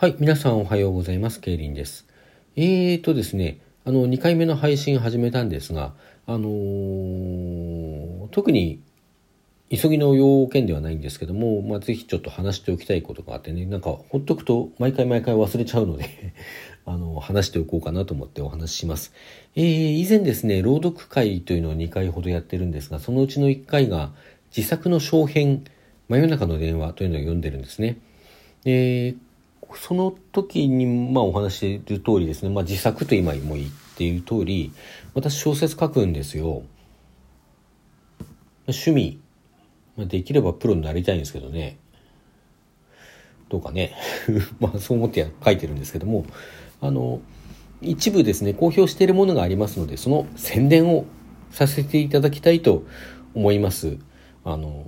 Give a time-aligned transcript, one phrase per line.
[0.00, 1.40] はい、皆さんおはようございます。
[1.40, 2.06] ケイリンです。
[2.56, 5.92] えーとですね、あの、2回目の配信始めたんですが、
[6.26, 8.80] あのー、特に
[9.68, 16.32] 急ぎの要件ではないんですけども、まあ、ぜひちょっと話しておきたいことがあってね、なんかほっとくと毎回毎回忘れちゃうので
[16.86, 19.12] あの、話しておこうかなと思ってお話しします。
[19.54, 24.14] えー、以前ですね、朗読会というのを2回ほどやってるんですが、そのうちの1回が
[24.56, 25.64] 自作の小編、
[26.08, 27.98] 真夜中の電話というのを読んでるんですね。
[28.64, 29.29] えー
[29.76, 34.72] その時に、まあ、お話している通りですね、まあ、自作と今も言っている通り
[35.14, 36.62] 私小説書くんですよ。
[38.66, 39.20] 趣味、
[39.96, 41.78] まあ、できればプロになりたいんですけどね。
[43.48, 43.94] どうかね。
[44.60, 46.24] まあそう思って書いてるんですけども。
[46.80, 47.20] あの
[47.82, 51.06] 一部ですね公表しているものがありますのでその宣伝を
[51.50, 52.84] させていただきたいと
[53.34, 53.98] 思います。
[54.44, 54.86] あの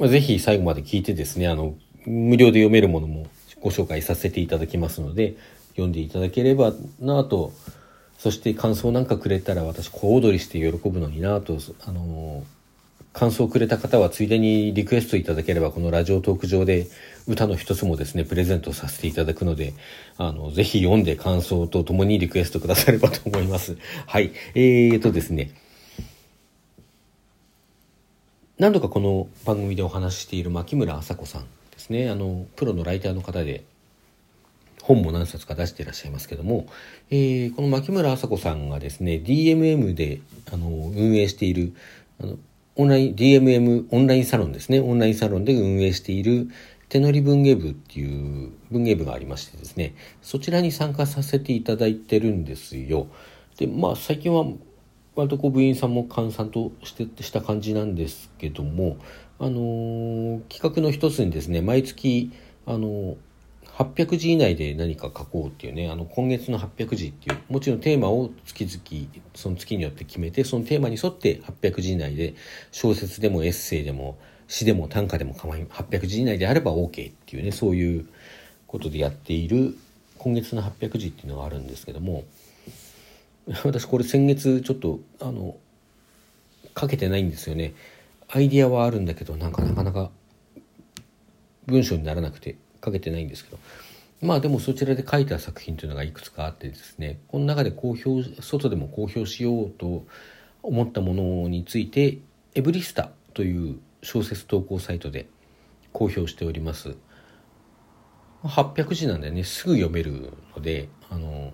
[0.00, 1.74] ぜひ最後まで聞いてですねあの
[2.06, 3.26] 無料で読めるものも
[3.60, 5.34] ご紹介させていただきますので
[5.70, 7.52] 読んでいただければなと。
[8.18, 11.58] そして感想なんかくれたら私小躍りして喜ぶのになと。
[11.84, 12.42] あの
[13.12, 16.88] 感想くれた方はついでにリクエストいただければこのラジオトーク上で
[17.28, 19.72] 歌の一つもですねプレゼントさせていただくので
[20.16, 23.76] あのぜひ読んで感想とともにリクエストくださればと思います。
[24.06, 24.32] はい。
[24.54, 25.52] えーとですね。
[28.58, 31.44] 何度かこの番組でお話ししている牧村麻子さん。
[31.84, 33.64] ですねあのプロのライターの方で
[34.80, 36.66] 本も何冊か出していらっしゃいますけども、
[37.10, 40.20] えー、この牧村麻子さんがですね DMM で
[40.52, 41.74] あの運営している
[42.20, 42.38] あの
[42.76, 46.48] オンライン DMM オンラインサロンですねオンラインサロンで運営している
[46.88, 53.08] 手乗り文芸部っていう文芸部がありましてですねそちらに参加させていただいてるんですよ。
[53.58, 54.44] でまあ最近は
[55.16, 58.96] 割とこう部員さんも閑散としてした感じなんですけども
[59.38, 62.32] あの企画の一つにですね毎月
[62.66, 63.16] あの
[63.76, 72.34] 800字以内で何か書こうっていうねあの今月の800字っていうもちろんテーマを月々その月によって決めてそのテーマに沿って800字以内で
[72.70, 78.08] 小説でもエッセイでも詩でも短歌でも構い800字以内であれば OK っていうねそういう
[78.68, 79.76] ことでやっている
[80.18, 82.24] 今月の800字っていうのがあるんですけども
[83.64, 85.56] 私これ先月ちょっとあの
[86.78, 87.74] 書けてないんですよね。
[88.28, 90.10] アイディアはあるんだけどなんかなかなか
[91.66, 93.58] 文章にならなくて書けてないんですけど。
[94.22, 100.06] まあでもそちらで書いた作品というのがいくつかあってですねこの中で公表外でも公表しようと
[100.62, 102.18] 思ったものについて
[102.54, 105.26] エブリスタという小説投稿サイトで
[105.92, 106.96] 公表しております。
[108.44, 109.44] 800字なんでね。
[109.44, 111.52] すぐ読めるのであの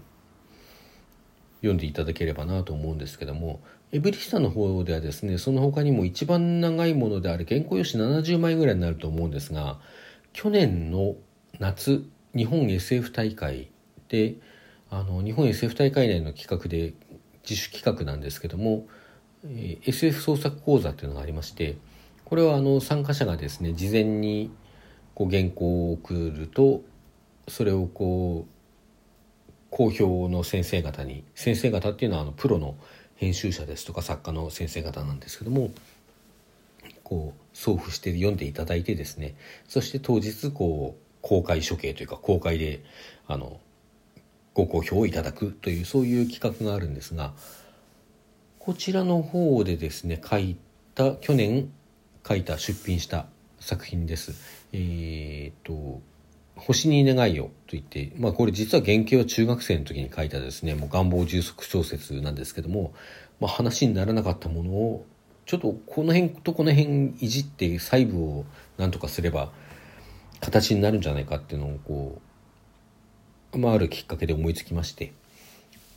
[1.60, 3.60] 読んでいただければなと思うんですけども
[3.92, 9.78] エブリスタの方ではですねその他にも一番長いものである原稿用紙70枚ぐらいになると思うんですが
[10.32, 11.16] 去年の
[11.58, 12.04] 夏
[12.34, 13.70] 日本 SF 大会
[14.08, 14.36] で
[14.90, 16.94] あの日本 SF 大会内の企画で
[17.48, 18.86] 自主企画なんですけども、
[19.44, 21.76] えー、SF 創作講座っていうのがありまして
[22.24, 24.50] これはあの参加者がですね事前に
[25.14, 26.82] こう原稿を送ると
[27.48, 28.59] それをこう
[29.70, 32.76] 公表の先生方に先生方っていうのはあのプロの
[33.16, 35.70] 編集者ですとか作家の先生方なんですけども
[37.04, 39.34] こう送付して読んでいただいてですね
[39.68, 42.82] そして当日こう公開処刑というか公開で
[43.26, 43.60] あの
[44.54, 47.32] ご好評をいただくというそういう企画があるんですが
[48.58, 50.56] こちらの方でですね書い
[50.94, 51.70] た去年
[52.26, 53.26] 書いた出品した
[53.58, 54.32] 作品です。
[54.72, 56.00] えー、と
[56.60, 62.92] 星に願いをと言って、まあこれ実は原型は中学生の時に書いたですね、もう願望充足小説なんですけども、
[63.40, 65.06] まあ話にならなかったものを、
[65.46, 68.44] ちょっとこの辺とこの辺いじって細部を
[68.78, 69.50] なんとかすれば
[70.40, 72.20] 形になるんじゃないかっていうのをこ
[73.52, 75.12] う、まああるきっかけで思いつきまして、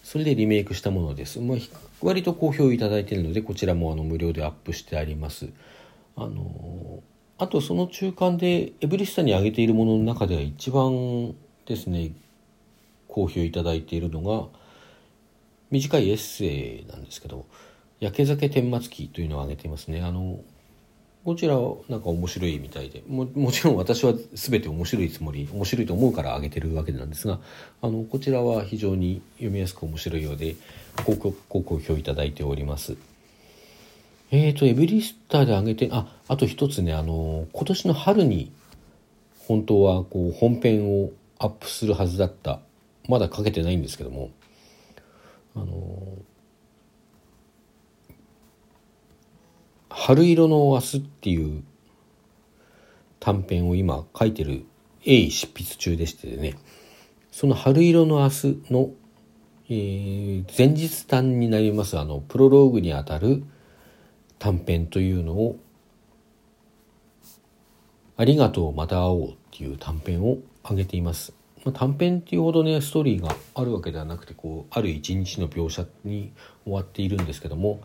[0.04, 1.40] それでリメイクしたものです。
[1.40, 1.58] まあ
[2.02, 5.50] 割と好評いただいているので、こちらもあの無料でアップしてあります。
[6.16, 7.02] あの
[7.38, 11.36] あとその中間でエブリスタに挙げているものの中では一番
[11.66, 12.12] ですね
[13.08, 14.48] 好評いただいているのが
[15.72, 17.46] 短いエッセイなんですけど
[18.00, 20.02] 「焼け酒天末期」というのを挙げていますね。
[20.02, 20.40] あの
[21.24, 27.40] こちらはなんか面白いみたいでももちろん私は全て面白いつもり面白いと思うから挙げてるわけなんですが
[27.82, 30.58] あのこちらは非常に読みやすく面白いようで
[31.06, 33.13] ご好評いただいております。
[34.32, 38.52] えーと、エブリスターで上げて、あ、あと一つね、あの、今年の春に、
[39.48, 42.60] 本当はこう本編をアップするはずだった、
[43.08, 44.32] まだかけてないんですけども、
[45.56, 46.18] あの、
[49.90, 51.64] 春色の明日っていう
[53.20, 54.66] 短編を今書いてる
[55.06, 56.56] 鋭意執筆中でしてね。
[57.32, 58.90] その「春色の明日の」
[59.70, 63.44] えー、前日短になりますあのプロローグにあたる
[64.44, 65.56] 短編というのを
[68.18, 71.34] 「ありがとうまた会おう」っていう短編を挙げています。
[71.64, 76.34] まあ、短編っていうほどねストーリーがあるわけではなくてこうある一日の描写に
[76.66, 77.80] 終わっているんですけども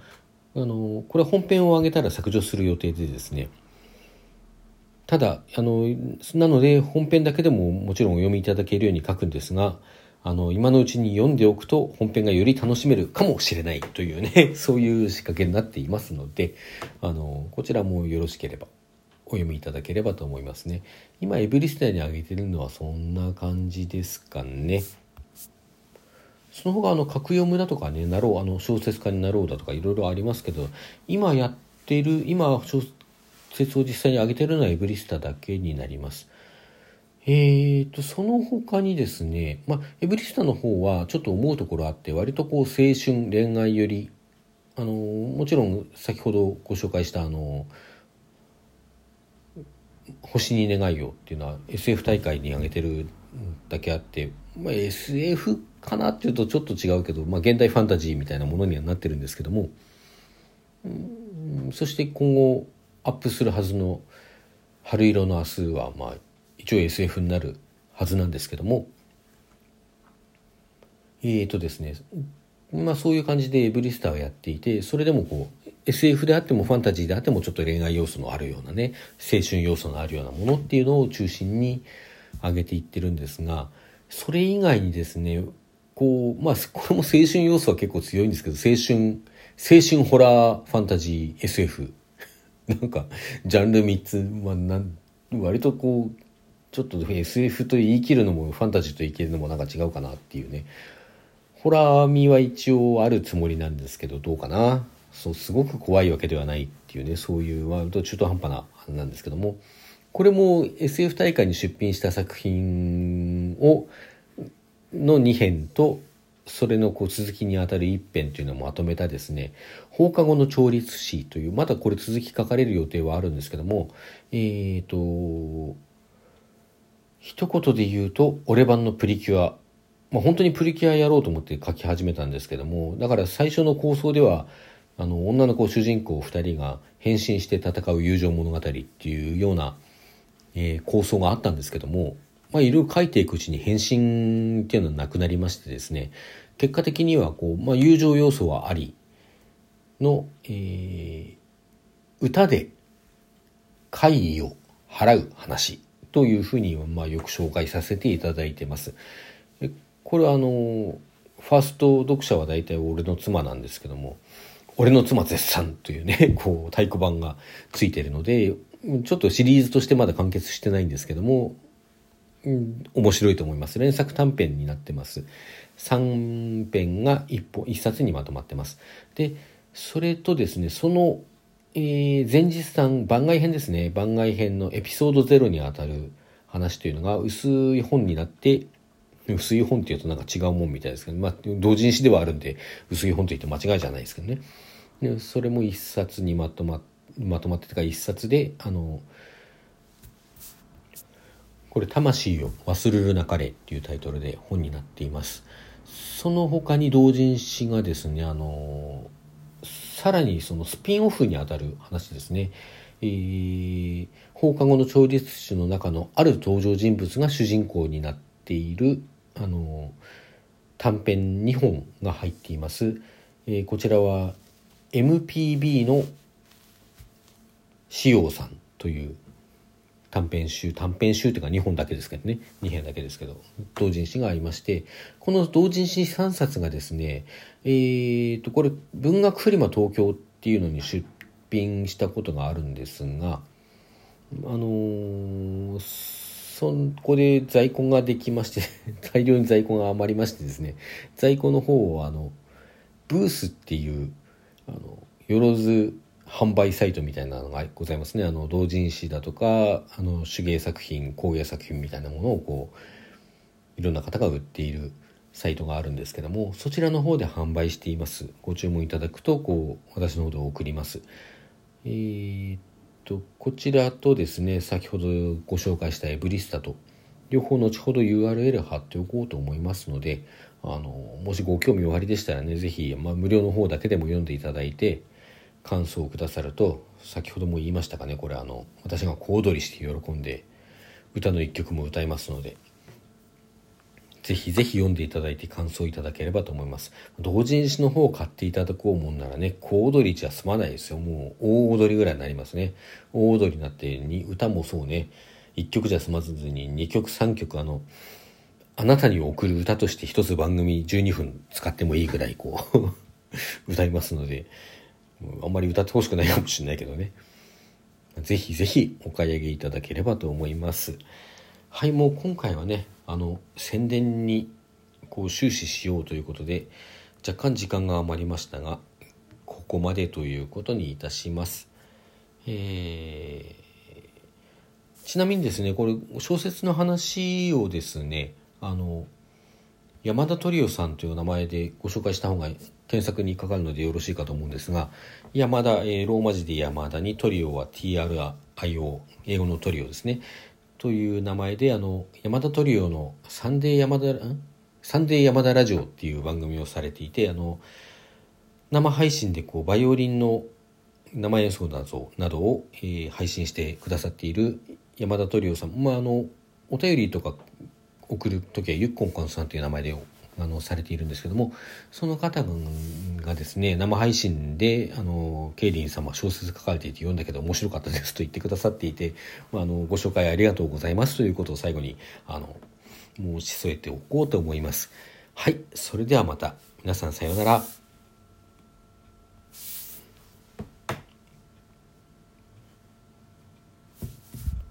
[0.57, 3.51] あのこれ本編を上げたら削除する予定でですね
[5.07, 5.85] ただあの
[6.35, 9.77] なので本編だけでももちろんお読みいただけるように書くんですが
[10.25, 16.55] あの今のうちに読んでおくと本編がより楽しめるかもしれないというね そういう仕掛けになっていますので
[17.01, 18.67] あのこちらもよろしければ
[19.27, 20.83] お読みいただければと思いますね。
[21.21, 24.83] 今エブリスタに上げてるのはそんな感じですかね。
[26.51, 30.69] その他あの格読むだとかねなろうあの小説家になろうだとかいろいろありますけど
[31.07, 31.55] 今やっ
[31.87, 32.83] てる今小
[33.53, 36.29] 説を実際に上げてるのはエブリスタだけになります。
[37.27, 44.11] えーと、その他にですね、まあ、エブリスタの方はちょっと思うところあって、割とこう青春、恋愛より、
[44.77, 47.67] あの、もちろん先ほどご紹介したあの、
[50.23, 53.07] 星に願いをっていうのは SF 大会に挙げてる
[53.69, 59.69] だけあって、まあ、SF かなっていうとちょっと違うけど、まあ、現代ファンタジーみたいなものにはなってるんですけども、
[60.85, 62.67] うん、そして今後
[63.05, 64.01] アップするはずの
[64.83, 66.17] 「春色の明日は」まあ
[66.69, 67.57] 一応 SF になる
[67.95, 68.89] はずなんですけども。
[71.23, 71.95] えーとですね
[72.73, 81.83] まあそういう感じでエブリスターをやっていてそれでもこう SF であってもファンタジーであってもちょっと恋愛要素のあるようなね青春要素のあるようなものっていうのを中心に
[82.43, 83.69] 上げていってるんですが
[84.11, 85.45] それ以外にですね
[85.95, 89.23] こうまあこれも青春要素は結構強いんですけど青春
[89.59, 91.93] 青春ホラーファンタジー SF
[92.69, 93.07] なんか
[93.47, 94.99] ジャンル3つ、まあ、なん
[95.33, 96.28] 割とこう
[96.71, 100.67] ちょっと SF と言い切るのもファンタジーと言い切るのもなんか違うかなっていうね。
[101.55, 104.85] ホラー味は一応あるつもりなんですけどどうかな。
[105.13, 107.17] そうすごく怖いわけではないっていうね。
[107.17, 109.57] そういう割と中途半端ななんですけども。
[110.13, 113.87] これも SF 大会に出品した作品を
[114.93, 116.01] の2編と
[116.49, 119.53] それのこう続きにあたる1編というのをまとめたですね。
[119.91, 123.91] 放課後の調律師というまだこれ続き書かれる予定はあるんですけども。
[124.33, 124.97] えっ、ー、と
[127.29, 129.55] 一言で言うと、俺版のプリキュア。
[130.11, 134.47] まあ、本当にプリキュアやろうと思って書き始めたんですけども、だから最初の構想では、
[134.97, 138.71] あの、女の子主人公2人が変身して戦う友情物語って
[139.11, 139.77] いうような、
[140.55, 142.17] えー、構想があったんですけども、
[142.51, 146.11] まあ、いろいろ書いていくうちに変身っていうのはなくなりましてですね、
[146.57, 148.95] 結果的にはこう、まあ、友情要素はあり
[150.01, 151.37] の、えー、
[152.23, 152.71] 歌で
[153.91, 154.57] 怪異を
[154.89, 155.83] 払う話
[156.13, 158.95] というふうに、まあ、よく紹介させていただいてます。
[160.05, 160.99] これはあの
[161.41, 164.17] ファースト読者は大体俺の妻なんですけども
[164.77, 167.37] 「俺の妻絶賛」というね こう太鼓判が
[167.73, 168.55] ついてるので
[169.05, 171.55] ちょっとシリーズとしてまだ完結してないんですけども、
[172.45, 173.79] うん、面白いと思います。
[173.79, 175.25] 連作短編になってます。
[175.79, 178.79] 3編が1本1冊にまとまってます。
[179.15, 179.35] で
[179.75, 181.21] それとですねその
[181.75, 183.91] えー、前日談番外編ですね。
[183.91, 186.13] 番外編のエピソード0にあたる
[186.47, 188.67] 話というのが薄い本になって
[189.27, 192.57] 薄い本っていうとなんか違うもんみたいですけど、まあ、同人誌ではあるんで
[192.91, 194.41] 薄い本と言って間違いじゃないですけどね。
[195.03, 196.81] でそれも一冊にまとま
[197.19, 199.01] まとまってたか一冊であの
[201.71, 205.45] これ「魂を忘れるなかれ」っていうタイトルで本になっています。
[205.85, 209.09] その他に同人誌がですねあの
[209.99, 212.53] さらにそのスピンオフにあたる話ですね、
[213.03, 219.03] えー、放課後の調律師の中のある登場人物が主人公になっている
[219.35, 219.91] あの
[220.77, 223.01] 短編2本が入っています、
[223.49, 224.35] えー、こちらは
[224.93, 226.05] MPB の
[228.05, 229.17] 塩さんという
[230.11, 232.39] 短編集短編集っていうか2本だけですけどね。
[232.63, 233.41] 2編だけですけど。
[233.75, 234.85] 同人誌がありまして
[235.21, 237.25] この同人誌3冊がですね
[237.65, 241.05] えーとこれ文学フリマ東京っていうのに出
[241.51, 243.41] 品したことがあるんですが
[244.45, 248.63] あのー、そこで在庫ができまして
[249.13, 250.75] 大量に在庫が余りましてですね
[251.17, 252.33] 在庫の方をあの
[253.09, 254.13] ブースっていう
[254.67, 254.99] あの
[255.29, 255.95] よろず
[256.29, 258.25] 販売サイトみたいなのがございますね。
[258.25, 262.71] あの同人誌だとかあの手芸作品工芸作品みたいなものをこ
[263.77, 264.93] ういろんな方が売っている
[265.33, 268.29] サイトがあるんですけどもそちらの方で販売しています。
[268.43, 271.01] ご注文いただくとこう私の方で送ります。
[271.85, 272.61] えー、っ
[273.05, 275.07] とこちらとですね先ほど
[275.47, 276.77] ご紹介したエブリスタと
[277.31, 280.25] 両方後ほど URL 貼っておこうと思いますので
[280.63, 280.91] あの
[281.25, 285.03] もしご興味おありでしたらね是非、まあ、無料の方だけでも読んでいただいて
[285.69, 288.17] 感想をくださると先ほども言いましたかね。
[288.17, 290.45] これあの私が小躍りして喜んで
[291.15, 292.57] 歌の一曲も歌いますので
[294.23, 296.93] ぜひぜひ読んでいただいて感想いただければと思います。
[297.21, 300.99] 同人誌の方を買っていただこうもんならね小躍りじゃ済まないですよ。
[300.99, 302.73] もう大踊りぐらいになりますね。
[303.13, 305.11] 大踊りになってに歌もそうね。
[305.57, 307.83] 1曲じゃ済まずに2曲3曲あの
[308.77, 312.95] あなたに送る歌として一つ番組12分使ってもいいぐらいこう
[313.71, 314.47] 歌いますので
[315.43, 317.13] あんまり歌ってほしくないかもしれないけどね。
[318.23, 320.99] ぜひぜひお買い上げいただければと思います。
[321.71, 324.51] はいもう今回はねあの宣伝に
[325.11, 326.67] こう終始しようということで
[327.27, 328.79] 若干時間が余りましたが
[329.45, 331.69] ここまでということにいたします。
[332.47, 339.07] えー、ちなみにですねこれ小説の話をですねあの
[340.05, 342.49] 山田トリオさんという名前でご紹介した方が
[342.87, 344.91] 検索にかかるのでよろしいかと思うんですが
[345.35, 350.21] 山田、えー、ローマ字で山田にトリオは TRIO 英語のトリオですね。
[350.79, 354.07] という名前であの山田トリオのサンデー山田
[354.83, 357.59] サンデー山田ラジオっていう番組をされていてあの
[358.71, 360.45] 生配信でこうバイオリンの
[361.13, 364.61] 生演奏などなどを、えー、配信してくださっている
[364.97, 366.27] 山田トリオさん、まあ、あの
[366.71, 367.35] お便りとか
[368.09, 369.97] 送る時はゆっこんこんさんという名前で
[370.41, 371.53] あのされているんですけども
[371.91, 379.15] その方がですね生配信であのケイリン様小説書かれていて読んだけど面白かったですと言ってくださっていて、
[379.53, 381.97] まあ、あのご紹介ありがとうございますということを最後に
[382.27, 382.57] あの
[383.17, 384.91] 申し添えておこうと思います。
[385.35, 387.78] はいそれではまた皆さんさようなら。